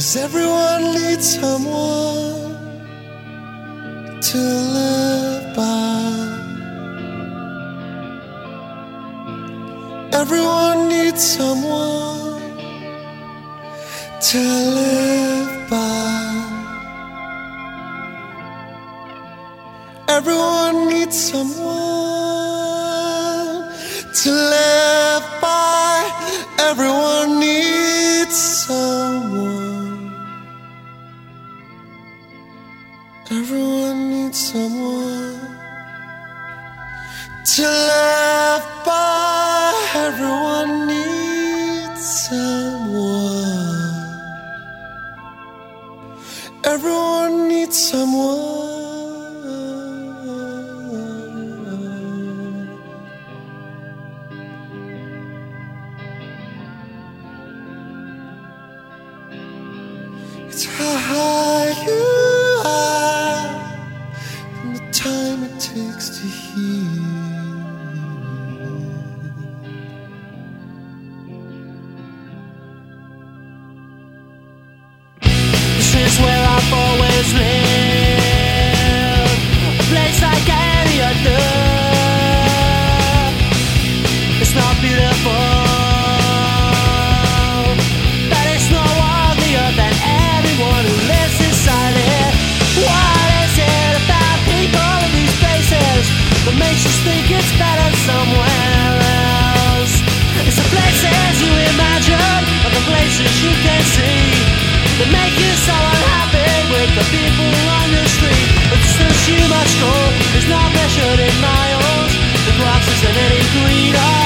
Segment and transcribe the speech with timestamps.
[0.00, 2.56] Cause everyone needs someone
[4.22, 6.08] to live by.
[10.14, 12.40] Everyone needs someone
[14.22, 15.09] to live.
[109.72, 109.78] It's
[110.34, 112.12] is not measured in miles.
[112.46, 114.19] The glass is an any.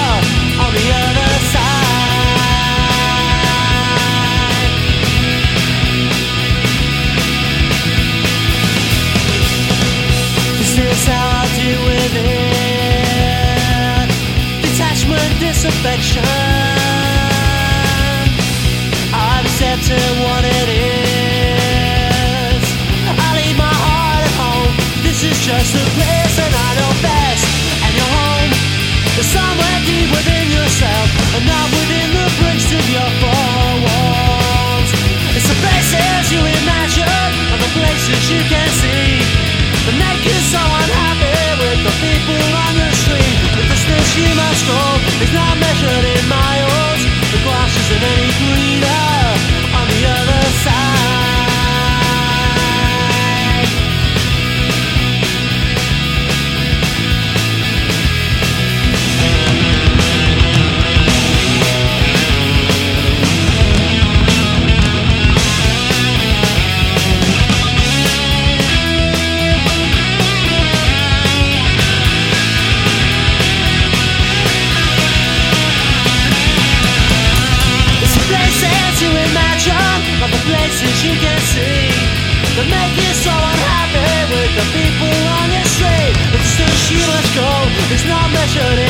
[25.74, 26.70] the place and I
[27.84, 28.52] And your home.
[29.18, 31.06] Is somewhere deep within yourself
[31.38, 33.10] And not within the bricks of your
[33.86, 34.88] walls.
[35.34, 37.06] It's the places you imagine
[37.62, 39.22] the places you can see.
[39.86, 43.38] That make you so unhappy with the people on the street.
[44.14, 44.64] You must
[45.22, 46.63] is not measured in miles.
[88.54, 88.83] shut it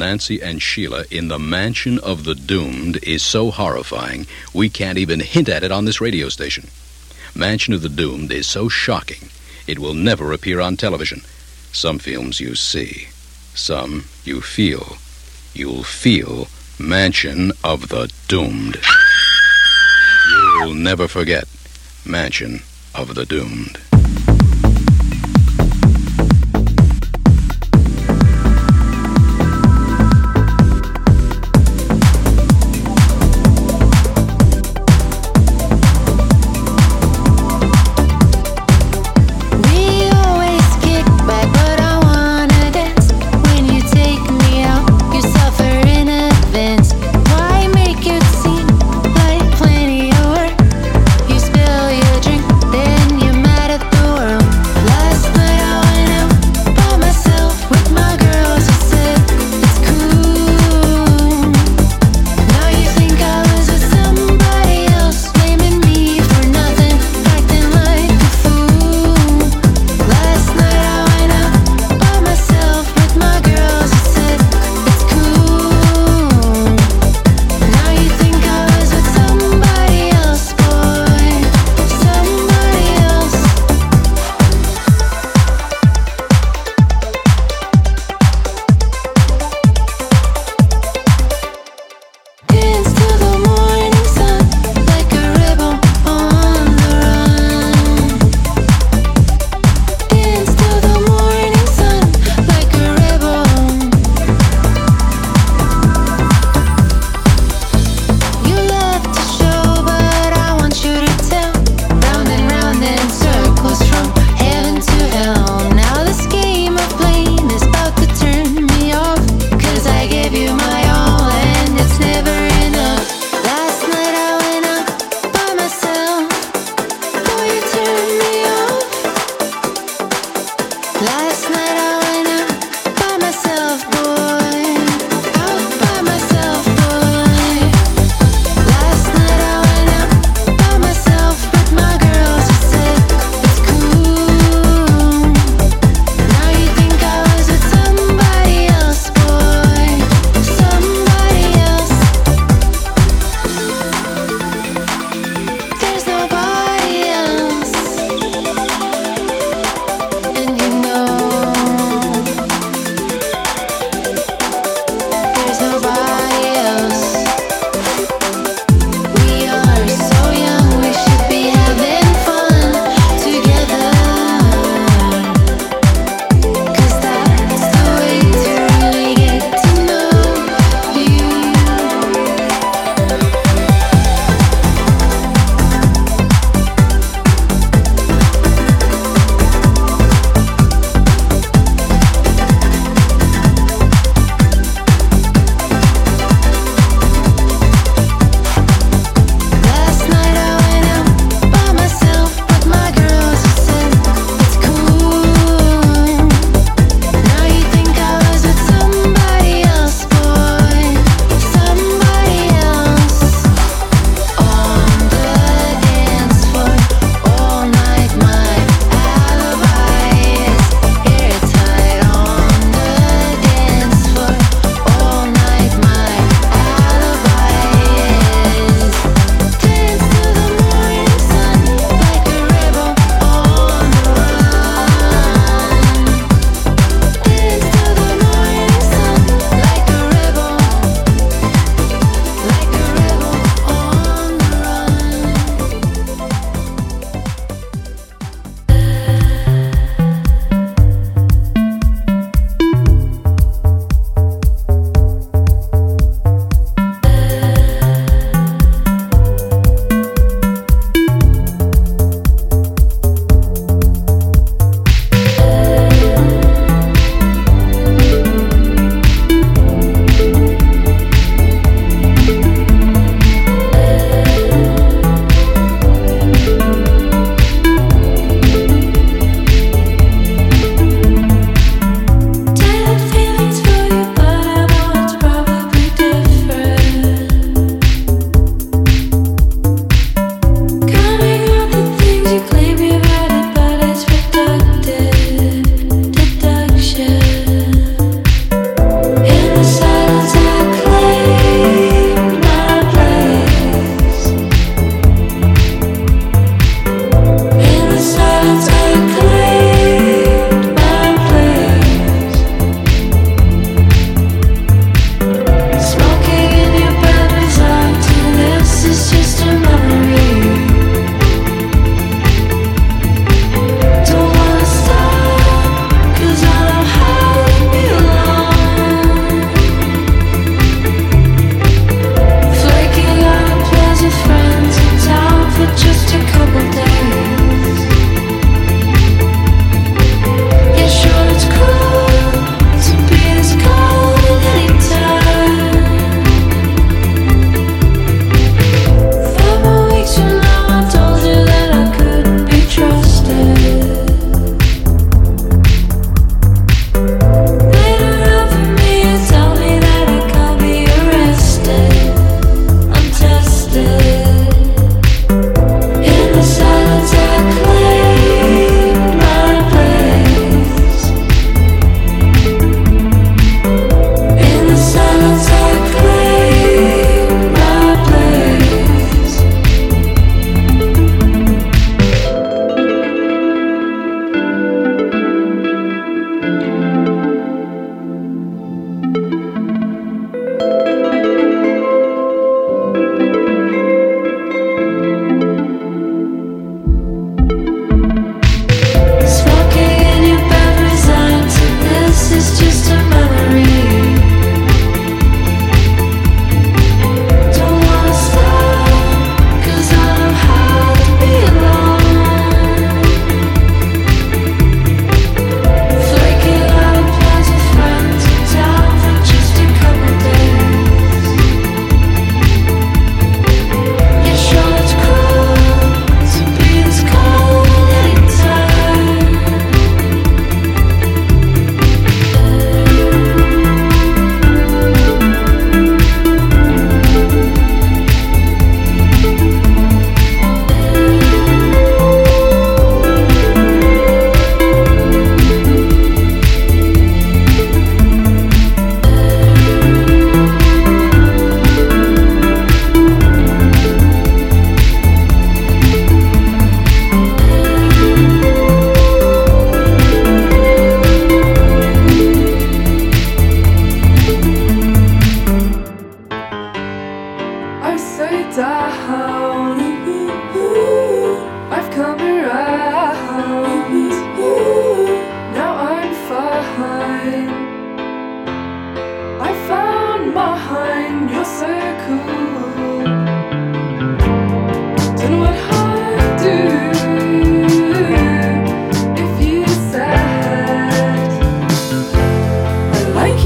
[0.00, 5.20] Nancy and Sheila in the mansion of the doomed is so horrifying we can't even
[5.20, 6.68] hint at it on this radio station.
[7.34, 9.28] Mansion of the Doomed is so shocking
[9.66, 11.20] it will never appear on television.
[11.70, 13.08] Some films you see,
[13.54, 14.96] some you feel.
[15.54, 18.78] You'll feel Mansion of the Doomed.
[20.30, 21.44] You'll never forget
[22.04, 22.62] Mansion
[22.94, 23.78] of the Doomed.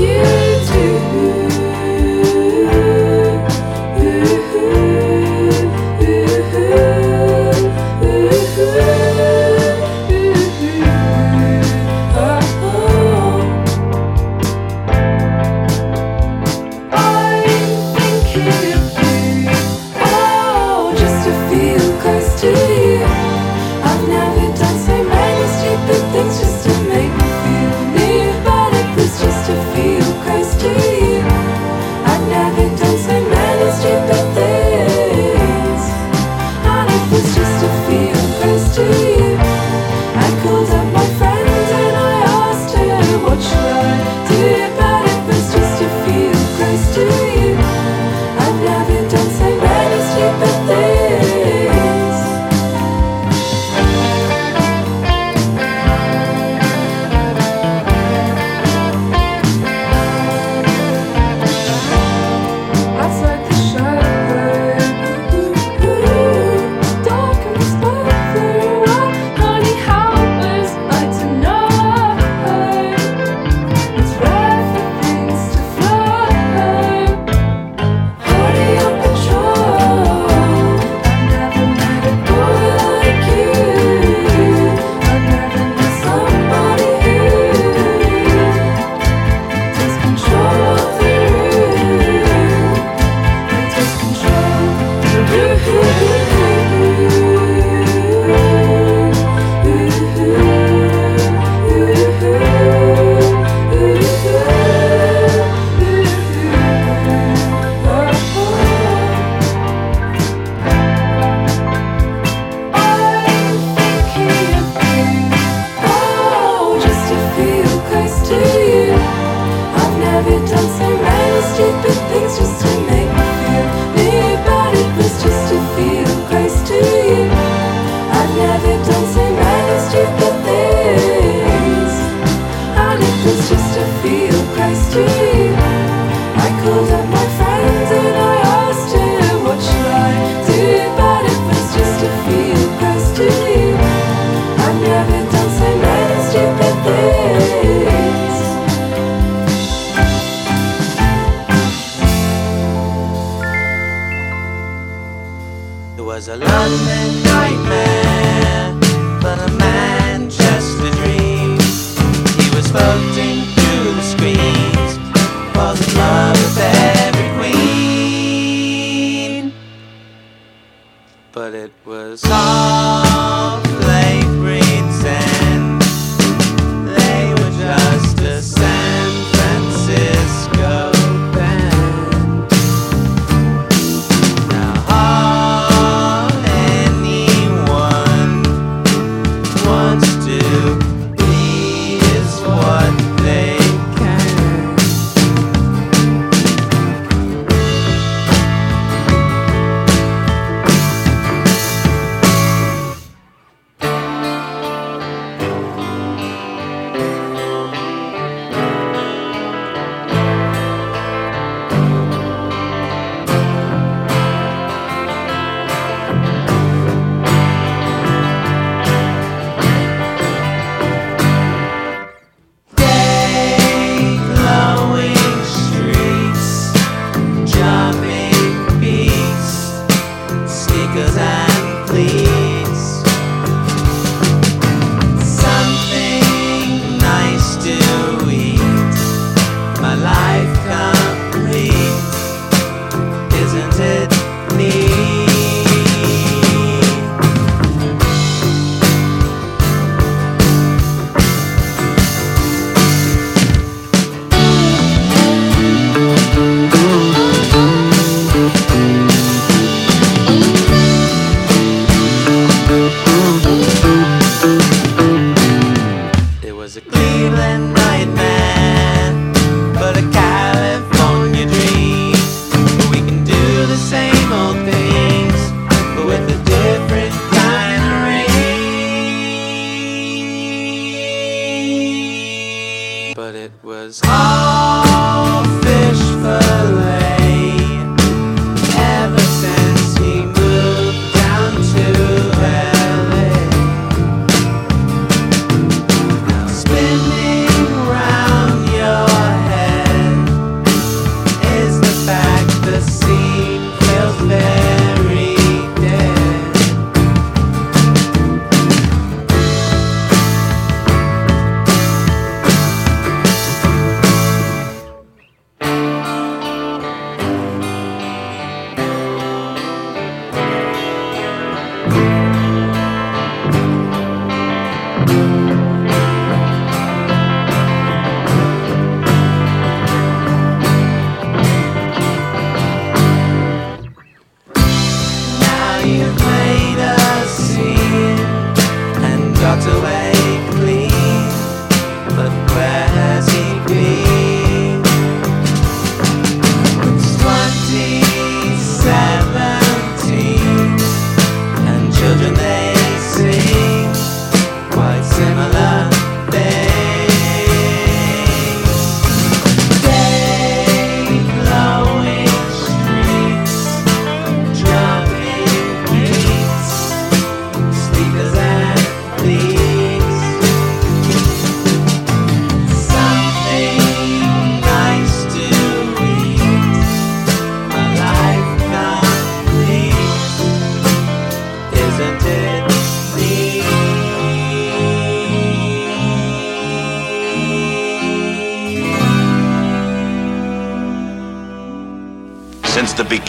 [0.04, 0.53] you.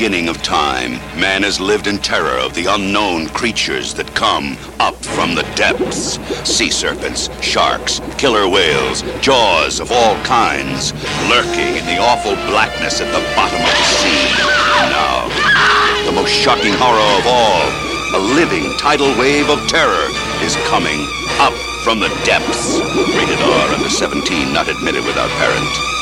[0.06, 4.94] Beginning of time, man has lived in terror of the unknown creatures that come up
[4.94, 6.22] from the depths.
[6.46, 10.94] Sea serpents, sharks, killer whales, jaws of all kinds,
[11.26, 14.30] lurking in the awful blackness at the bottom of the sea.
[14.94, 15.26] Now,
[16.06, 17.66] the most shocking horror of all,
[18.14, 20.06] a living tidal wave of terror
[20.46, 21.02] is coming
[21.42, 22.78] up from the depths.
[23.18, 25.95] Rated R under 17, not admitted without parent.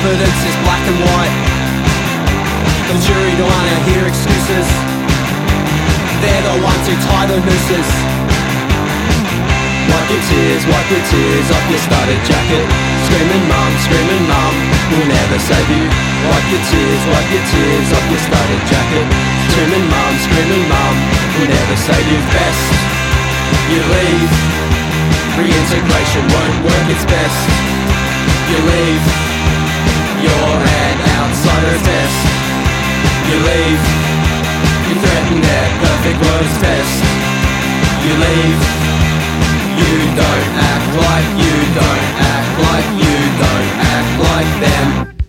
[0.00, 1.36] Evidence is black and white.
[2.88, 4.68] The jury don't wanna hear excuses.
[6.24, 7.88] They're the ones who tie the nooses.
[9.92, 12.66] Wipe your tears, wipe your tears off your started jacket.
[13.04, 14.54] Screaming mum, screaming mum,
[14.88, 15.84] we'll never save you.
[16.32, 19.06] Wipe your tears, wipe your tears off your started jacket.
[19.52, 20.94] Screaming mum, screaming mum,
[21.36, 22.20] we'll never save you.
[22.32, 22.72] Best
[23.68, 24.32] you leave.
[25.36, 27.40] Reintegration won't work its best.
[28.48, 29.39] You leave.
[30.20, 32.20] You're an outsider's test.
[33.24, 33.82] You leave.
[34.86, 36.96] You threaten their perfect world's best.
[38.04, 38.60] You leave.
[39.80, 42.06] You don't act like you don't
[42.36, 45.19] act like you don't act like them.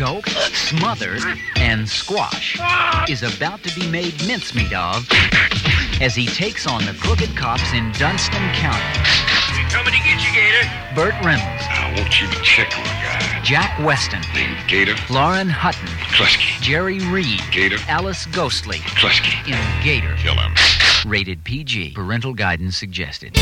[0.00, 1.18] Choke, smother,
[1.56, 2.58] and squash,
[3.06, 5.06] is about to be made mincemeat of
[6.00, 8.80] as he takes on the crooked cops in Dunston County.
[9.68, 10.70] Coming to get you, Gator.
[10.94, 15.50] Burt Reynolds, I want you to check on a guy Jack Weston, named Gator Lauren
[15.50, 16.58] Hutton, McCluskey.
[16.62, 19.46] Jerry Reed, Gator Alice Ghostley McCluskey.
[19.52, 20.16] in Gator.
[20.16, 20.54] Kill him.
[21.04, 21.92] Rated PG.
[21.92, 23.36] Parental guidance suggested.